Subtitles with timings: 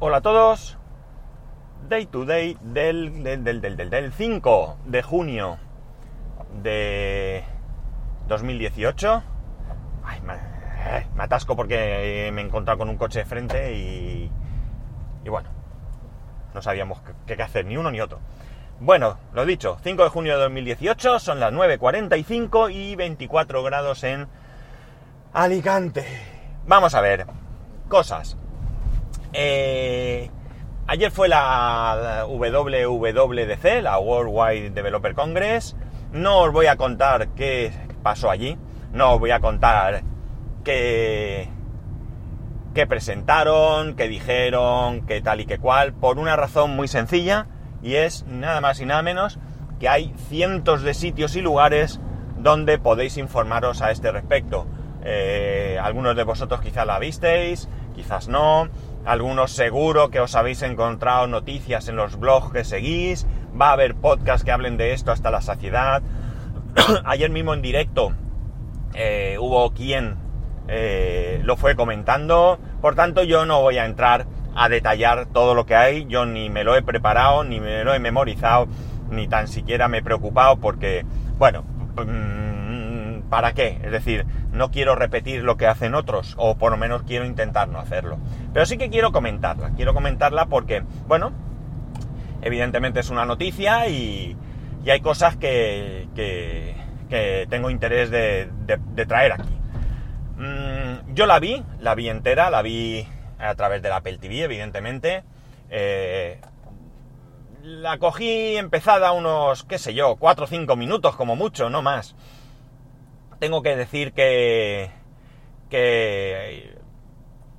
[0.00, 0.76] Hola a todos.
[1.88, 5.58] Day to day del, del, del, del, del 5 de junio
[6.64, 7.44] de
[8.26, 9.22] 2018.
[10.04, 14.32] Ay, me, eh, me, atasco porque me he encontrado con un coche de frente y,
[15.24, 15.50] y bueno,
[16.54, 18.18] no sabíamos qué, qué hacer, ni uno ni otro.
[18.80, 24.26] Bueno, lo dicho, 5 de junio de 2018, son las 9.45 y 24 grados en
[25.32, 26.04] Alicante.
[26.66, 27.26] Vamos a ver,
[27.88, 28.36] cosas.
[29.36, 30.30] Eh,
[30.86, 35.76] ayer fue la WWDC, la Worldwide Developer Congress.
[36.12, 38.56] No os voy a contar qué pasó allí.
[38.92, 40.04] No os voy a contar
[40.62, 41.48] qué,
[42.88, 45.92] presentaron, qué dijeron, qué tal y qué cual.
[45.92, 47.48] Por una razón muy sencilla.
[47.82, 49.38] Y es nada más y nada menos
[49.80, 52.00] que hay cientos de sitios y lugares
[52.38, 54.66] donde podéis informaros a este respecto.
[55.04, 58.68] Eh, algunos de vosotros quizás la visteis, quizás no
[59.04, 63.26] algunos seguro que os habéis encontrado noticias en los blogs que seguís,
[63.60, 66.02] va a haber podcasts que hablen de esto hasta la saciedad.
[67.04, 68.12] Ayer mismo en directo
[68.94, 70.16] eh, hubo quien
[70.68, 75.66] eh, lo fue comentando, por tanto yo no voy a entrar a detallar todo lo
[75.66, 78.68] que hay, yo ni me lo he preparado, ni me lo he memorizado,
[79.10, 81.04] ni tan siquiera me he preocupado porque,
[81.38, 81.64] bueno,
[81.96, 83.80] mm, ¿para qué?
[83.82, 87.68] Es decir, no quiero repetir lo que hacen otros, o por lo menos quiero intentar
[87.68, 88.18] no hacerlo.
[88.52, 91.32] Pero sí que quiero comentarla, quiero comentarla porque, bueno,
[92.40, 94.36] evidentemente es una noticia y,
[94.84, 96.82] y hay cosas que, que,
[97.48, 99.56] tengo interés de, de, de traer aquí.
[100.36, 103.06] Mm, yo la vi, la vi entera, la vi
[103.38, 105.22] a través del Apple TV, evidentemente.
[105.70, 106.40] Eh,
[107.62, 112.16] la cogí empezada unos, qué sé yo, 4 o 5 minutos como mucho, no más
[113.44, 114.90] tengo que decir que,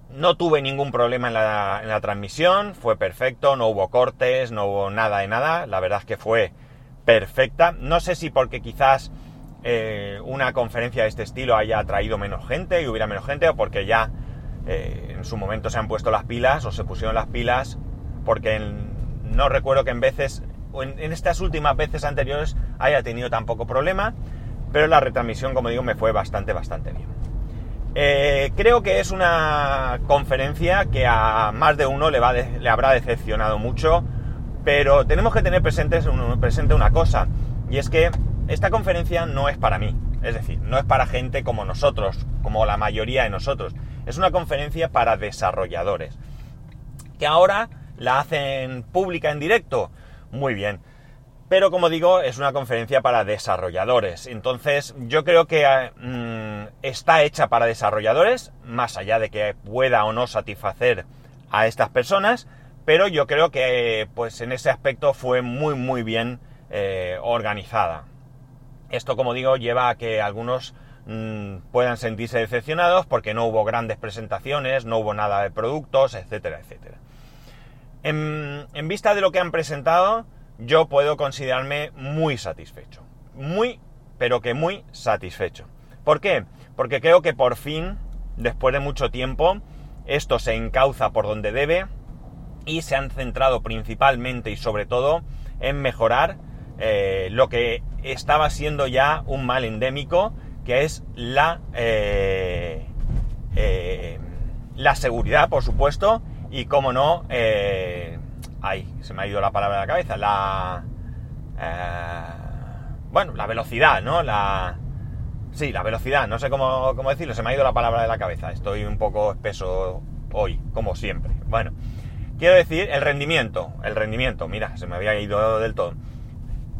[0.10, 5.20] no tuve ningún problema en la, transmisión, fue perfecto, no hubo cortes, no hubo nada
[5.20, 6.54] de nada, la verdad es que fue
[7.06, 7.72] perfecta.
[7.74, 9.12] No sé si porque quizás
[9.64, 13.56] eh, una conferencia de este estilo haya atraído menos gente y hubiera menos gente, o
[13.56, 14.10] porque ya
[14.66, 17.78] eh, en su momento se han puesto las pilas o se pusieron las pilas,
[18.26, 20.42] porque no recuerdo que en veces,
[20.82, 24.16] en, en estas últimas veces anteriores haya tenido tan poco problema
[24.76, 27.08] pero la retransmisión, como digo, me fue bastante, bastante bien.
[27.96, 32.92] Eh, creo que es una conferencia que a más de uno le, va le habrá
[32.92, 34.04] decepcionado mucho,
[34.66, 37.30] pero tenemos que tener presente una cosa,
[37.70, 38.12] y es que
[38.50, 42.66] esta conferencia no es para mí, es decir, no es para gente como nosotros, como
[42.66, 43.74] la mayoría de nosotros,
[44.06, 46.20] es una conferencia para desarrolladores,
[47.18, 49.90] que ahora la hacen pública en directo,
[50.34, 50.82] muy bien,
[51.48, 54.26] pero como digo, es una conferencia para desarrolladores.
[54.28, 60.14] Entonces, yo creo que mmm, está hecha para desarrolladores, más allá de que pueda o
[60.14, 61.06] no satisfacer
[61.52, 62.48] a estas personas,
[62.84, 66.40] pero yo creo que pues en ese aspecto fue muy muy bien
[66.70, 68.06] eh, organizada.
[68.90, 70.74] Esto, como digo, lleva a que algunos
[71.06, 76.60] mmm, puedan sentirse decepcionados porque no hubo grandes presentaciones, no hubo nada de productos, etcétera,
[76.60, 76.98] etcétera.
[78.04, 83.02] En vista de lo que han presentado, yo puedo considerarme muy satisfecho.
[83.34, 83.80] Muy,
[84.18, 85.68] pero que muy satisfecho.
[86.04, 86.46] ¿Por qué?
[86.76, 87.98] Porque creo que por fin,
[88.38, 89.58] después de mucho tiempo,
[90.06, 91.88] esto se encauza por donde debe
[92.66, 95.22] y se han centrado principalmente y sobre todo
[95.60, 96.38] en mejorar
[96.78, 100.34] eh, lo que estaba siendo ya un mal endémico,
[100.66, 102.86] que es la, eh,
[103.56, 104.20] eh,
[104.76, 107.26] la seguridad, por supuesto, y como no,
[108.68, 110.18] Ay, se me ha ido la palabra de la cabeza.
[110.18, 110.84] La.
[111.60, 114.24] Eh, bueno, la velocidad, ¿no?
[114.24, 114.80] La.
[115.52, 118.08] Sí, la velocidad, no sé cómo, cómo, decirlo, se me ha ido la palabra de
[118.08, 118.52] la cabeza.
[118.52, 120.02] Estoy un poco espeso
[120.34, 121.32] hoy, como siempre.
[121.46, 121.74] Bueno,
[122.40, 123.72] quiero decir el rendimiento.
[123.84, 125.94] El rendimiento, mira, se me había ido del todo.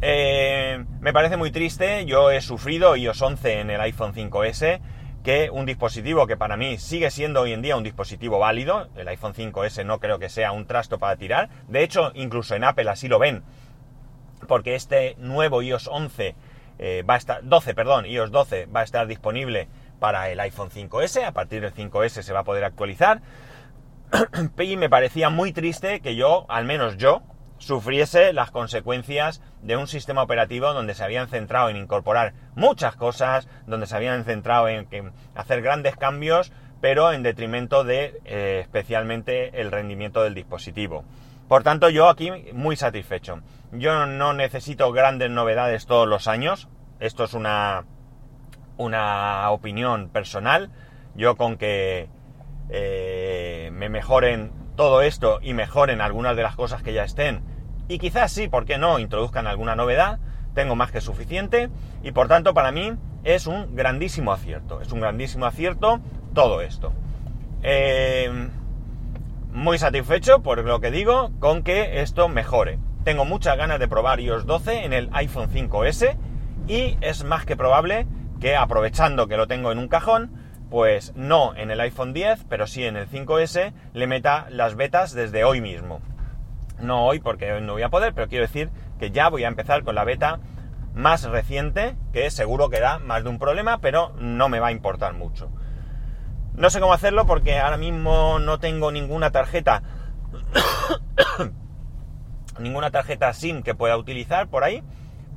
[0.02, 4.80] Eh, me parece muy triste, yo he sufrido iOS 11 en el iPhone 5S
[5.26, 9.08] que un dispositivo que para mí sigue siendo hoy en día un dispositivo válido, el
[9.08, 12.88] iPhone 5S no creo que sea un trasto para tirar, de hecho incluso en Apple
[12.88, 13.42] así lo ven,
[14.46, 16.36] porque este nuevo iOS 11
[16.78, 19.66] eh, va a estar, 12, perdón, iOS 12 va a estar disponible
[19.98, 23.20] para el iPhone 5S, a partir del 5S se va a poder actualizar,
[24.60, 27.22] y me parecía muy triste que yo, al menos yo,
[27.58, 33.48] sufriese las consecuencias de un sistema operativo donde se habían centrado en incorporar muchas cosas,
[33.66, 39.72] donde se habían centrado en hacer grandes cambios, pero en detrimento de eh, especialmente el
[39.72, 41.04] rendimiento del dispositivo.
[41.48, 43.40] Por tanto, yo aquí muy satisfecho.
[43.72, 46.68] Yo no necesito grandes novedades todos los años.
[46.98, 47.84] Esto es una,
[48.76, 50.70] una opinión personal.
[51.14, 52.08] Yo con que
[52.68, 57.42] eh, me mejoren todo esto y mejoren algunas de las cosas que ya estén.
[57.88, 58.98] Y quizás sí, ¿por qué no?
[58.98, 60.18] Introduzcan alguna novedad.
[60.54, 61.70] Tengo más que suficiente.
[62.02, 62.92] Y por tanto, para mí
[63.24, 64.80] es un grandísimo acierto.
[64.80, 66.00] Es un grandísimo acierto
[66.34, 66.92] todo esto.
[67.62, 68.48] Eh,
[69.52, 72.78] muy satisfecho, por lo que digo, con que esto mejore.
[73.04, 76.16] Tengo muchas ganas de probar iOS 12 en el iPhone 5S
[76.68, 78.06] y es más que probable
[78.40, 80.32] que aprovechando que lo tengo en un cajón,
[80.70, 85.12] pues no en el iPhone 10, pero sí en el 5S, le meta las betas
[85.12, 86.00] desde hoy mismo.
[86.80, 89.48] No hoy porque hoy no voy a poder, pero quiero decir que ya voy a
[89.48, 90.40] empezar con la beta
[90.94, 94.72] más reciente, que seguro que da más de un problema, pero no me va a
[94.72, 95.50] importar mucho.
[96.54, 99.82] No sé cómo hacerlo porque ahora mismo no tengo ninguna tarjeta,
[102.58, 104.82] ninguna tarjeta SIM que pueda utilizar por ahí,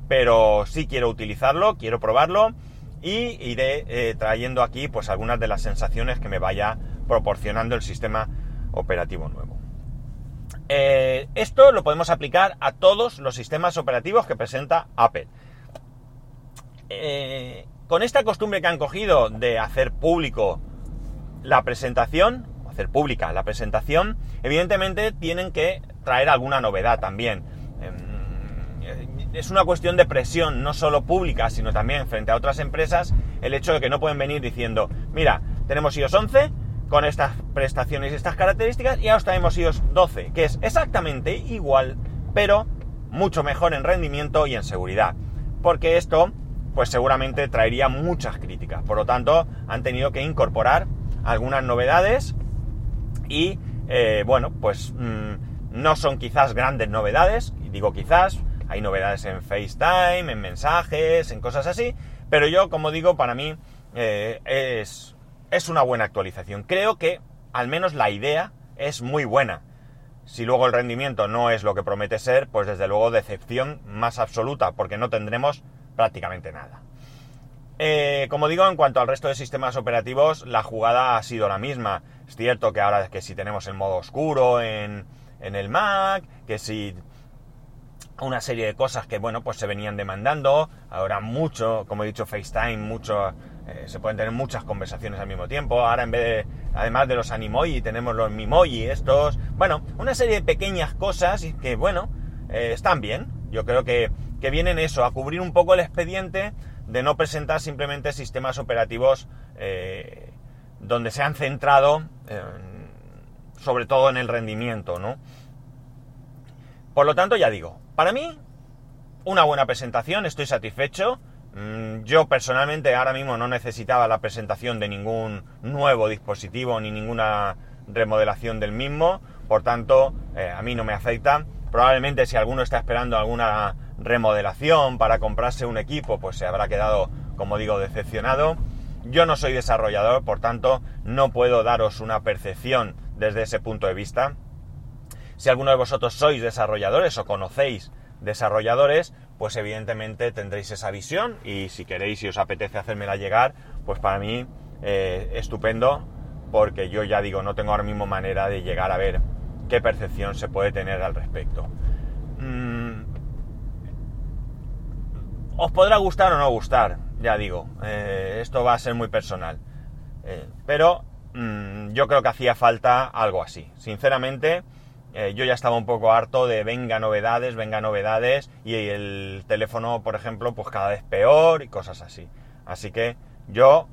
[0.08, 2.54] pero sí quiero utilizarlo, quiero probarlo
[3.02, 7.82] y iré eh, trayendo aquí pues algunas de las sensaciones que me vaya proporcionando el
[7.82, 8.28] sistema
[8.72, 9.58] operativo nuevo.
[10.68, 15.26] Eh, esto lo podemos aplicar a todos los sistemas operativos que presenta Apple.
[16.88, 20.60] Eh, con esta costumbre que han cogido de hacer público
[21.42, 27.42] la presentación, hacer pública la presentación, evidentemente tienen que traer alguna novedad también
[29.32, 33.54] es una cuestión de presión, no solo pública, sino también frente a otras empresas, el
[33.54, 36.52] hecho de que no pueden venir diciendo, mira, tenemos iOS 11
[36.88, 41.96] con estas prestaciones y estas características y ahora tenemos iOS 12, que es exactamente igual,
[42.34, 42.66] pero
[43.10, 45.14] mucho mejor en rendimiento y en seguridad.
[45.62, 46.32] Porque esto,
[46.74, 48.82] pues seguramente traería muchas críticas.
[48.82, 50.88] Por lo tanto, han tenido que incorporar
[51.22, 52.34] algunas novedades
[53.28, 55.34] y, eh, bueno, pues mm,
[55.70, 61.66] no son quizás grandes novedades, digo quizás, hay novedades en FaceTime, en mensajes, en cosas
[61.66, 61.94] así,
[62.30, 63.56] pero yo, como digo, para mí
[63.96, 65.16] eh, es,
[65.50, 66.62] es una buena actualización.
[66.62, 67.20] Creo que
[67.52, 69.62] al menos la idea es muy buena.
[70.24, 74.20] Si luego el rendimiento no es lo que promete ser, pues desde luego decepción más
[74.20, 75.64] absoluta, porque no tendremos
[75.96, 76.82] prácticamente nada.
[77.80, 81.58] Eh, como digo, en cuanto al resto de sistemas operativos, la jugada ha sido la
[81.58, 82.04] misma.
[82.28, 85.06] Es cierto que ahora que si tenemos el modo oscuro en,
[85.40, 86.94] en el Mac, que si
[88.24, 90.70] una serie de cosas que, bueno, pues se venían demandando.
[90.90, 93.30] Ahora mucho, como he dicho, FaceTime, mucho,
[93.66, 95.80] eh, se pueden tener muchas conversaciones al mismo tiempo.
[95.86, 99.38] Ahora en vez de, además de los animoji, tenemos los mimoji estos.
[99.56, 102.08] Bueno, una serie de pequeñas cosas que, bueno,
[102.48, 103.28] eh, están bien.
[103.50, 106.52] Yo creo que, que vienen eso, a cubrir un poco el expediente
[106.86, 110.32] de no presentar simplemente sistemas operativos eh,
[110.80, 112.04] donde se han centrado
[113.60, 115.16] sobre todo en el rendimiento, ¿no?
[116.94, 118.38] Por lo tanto, ya digo, para mí,
[119.26, 121.20] una buena presentación, estoy satisfecho.
[121.54, 127.58] Mm, yo personalmente ahora mismo no necesitaba la presentación de ningún nuevo dispositivo ni ninguna
[127.86, 131.44] remodelación del mismo, por tanto eh, a mí no me afecta.
[131.70, 137.10] Probablemente si alguno está esperando alguna remodelación para comprarse un equipo, pues se habrá quedado,
[137.36, 138.56] como digo, decepcionado.
[139.04, 143.92] Yo no soy desarrollador, por tanto no puedo daros una percepción desde ese punto de
[143.92, 144.36] vista.
[145.40, 147.88] Si alguno de vosotros sois desarrolladores o conocéis
[148.20, 153.54] desarrolladores, pues evidentemente tendréis esa visión y si queréis y os apetece hacérmela llegar,
[153.86, 154.44] pues para mí
[154.82, 156.06] eh, estupendo
[156.52, 159.22] porque yo ya digo, no tengo ahora mismo manera de llegar a ver
[159.70, 161.68] qué percepción se puede tener al respecto.
[162.36, 163.04] Mm,
[165.56, 169.58] os podrá gustar o no gustar, ya digo, eh, esto va a ser muy personal.
[170.22, 173.72] Eh, pero mm, yo creo que hacía falta algo así.
[173.78, 174.64] Sinceramente,
[175.14, 180.02] eh, yo ya estaba un poco harto de venga novedades, venga novedades y el teléfono,
[180.02, 182.28] por ejemplo, pues cada vez peor y cosas así.
[182.64, 183.16] Así que
[183.48, 183.88] yo,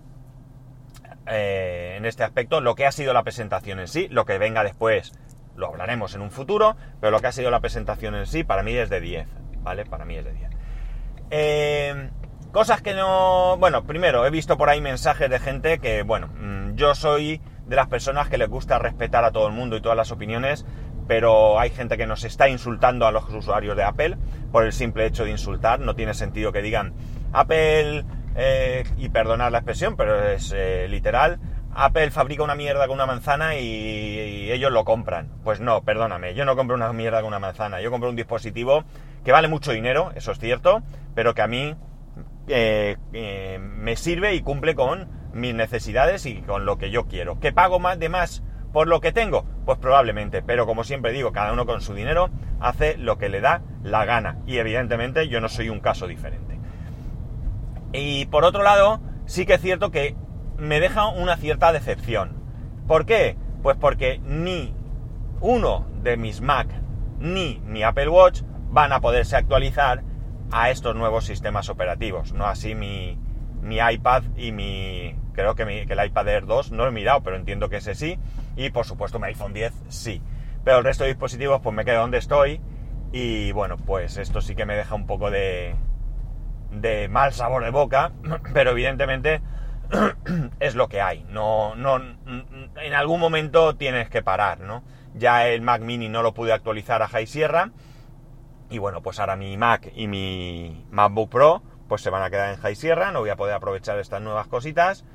[1.26, 4.64] eh, en este aspecto, lo que ha sido la presentación en sí, lo que venga
[4.64, 5.14] después
[5.56, 8.62] lo hablaremos en un futuro, pero lo que ha sido la presentación en sí para
[8.62, 9.28] mí es de 10,
[9.64, 9.86] ¿vale?
[9.86, 10.52] Para mí es de 10.
[11.32, 12.10] Eh,
[12.52, 13.58] cosas que no...
[13.58, 17.76] Bueno, primero, he visto por ahí mensajes de gente que, bueno, mm, yo soy de
[17.76, 20.66] las personas que les gusta respetar a todo el mundo y todas las opiniones,
[21.08, 24.18] pero hay gente que nos está insultando a los usuarios de Apple
[24.52, 25.80] por el simple hecho de insultar.
[25.80, 26.94] No tiene sentido que digan
[27.34, 28.06] Apple,
[28.40, 31.40] eh, y perdonar la expresión, pero es eh, literal,
[31.74, 35.30] Apple fabrica una mierda con una manzana y, ellos lo compran.
[35.44, 38.84] Pues no, perdóname, yo no compro una mierda con una manzana, yo compro un dispositivo
[39.26, 40.84] que vale mucho dinero, eso es cierto,
[41.16, 41.76] pero que a mí
[42.48, 42.98] eh,
[43.60, 47.40] me sirve y cumple con mis necesidades y con lo que yo quiero.
[47.40, 48.44] ¿Que pago más de más
[48.78, 49.44] ¿Por lo que tengo?
[49.66, 52.30] Pues probablemente, pero como siempre digo, cada uno con su dinero
[52.60, 54.38] hace lo que le da la gana.
[54.46, 56.60] Y evidentemente yo no soy un caso diferente.
[57.92, 60.16] Y por otro lado, sí que es cierto que
[60.60, 62.34] me deja una cierta decepción.
[62.88, 63.36] ¿Por qué?
[63.64, 64.76] Pues porque ni
[65.42, 66.68] uno de mis Mac
[67.18, 70.04] ni mi Apple Watch van a poderse actualizar
[70.52, 72.32] a estos nuevos sistemas operativos.
[72.34, 73.18] No así mi,
[73.60, 75.16] mi iPad y mi...
[75.34, 77.78] Creo que, mi, que el iPad Air 2 no lo he mirado, pero entiendo que
[77.78, 78.20] ese sí.
[78.58, 80.22] Y por supuesto mi iPhone 10 sí.
[80.66, 82.60] Pero el resto de dispositivos pues me quedo donde estoy.
[83.14, 85.76] Y bueno, pues esto sí que me deja un poco de,
[86.72, 88.12] de mal sabor de boca.
[88.54, 89.42] Pero evidentemente
[90.60, 91.26] es lo que hay.
[91.30, 94.84] No, no, en algún momento tienes que parar, ¿no?
[95.14, 97.72] Ya el Mac Mini no lo pude actualizar a High Sierra.
[98.70, 102.54] Y bueno, pues ahora mi Mac y mi MacBook Pro pues se van a quedar
[102.54, 103.12] en High Sierra.
[103.12, 105.06] No voy a poder aprovechar estas nuevas cositas.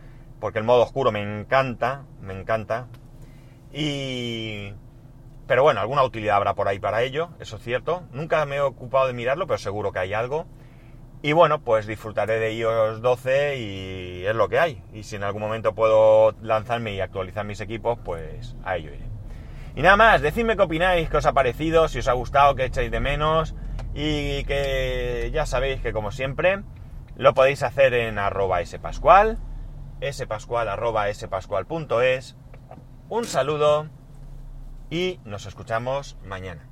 [0.40, 2.88] Porque el modo oscuro me encanta, me encanta.
[3.72, 4.72] Y...
[5.46, 8.04] Pero bueno, alguna utilidad habrá por ahí para ello, eso es cierto.
[8.12, 10.46] Nunca me he ocupado de mirarlo, pero seguro que hay algo.
[11.24, 14.82] Y bueno, pues disfrutaré de iOS 12 y es lo que hay.
[14.92, 19.06] Y si en algún momento puedo lanzarme y actualizar mis equipos, pues a ello iré.
[19.76, 22.64] Y nada más, decidme qué opináis, qué os ha parecido, si os ha gustado, qué
[22.64, 23.54] echáis de menos.
[23.94, 26.62] Y que ya sabéis que como siempre,
[27.16, 29.38] lo podéis hacer en arroba spascual,
[30.10, 32.36] spascual arroba spascual.es.
[33.12, 33.90] Un saludo
[34.88, 36.71] y nos escuchamos mañana.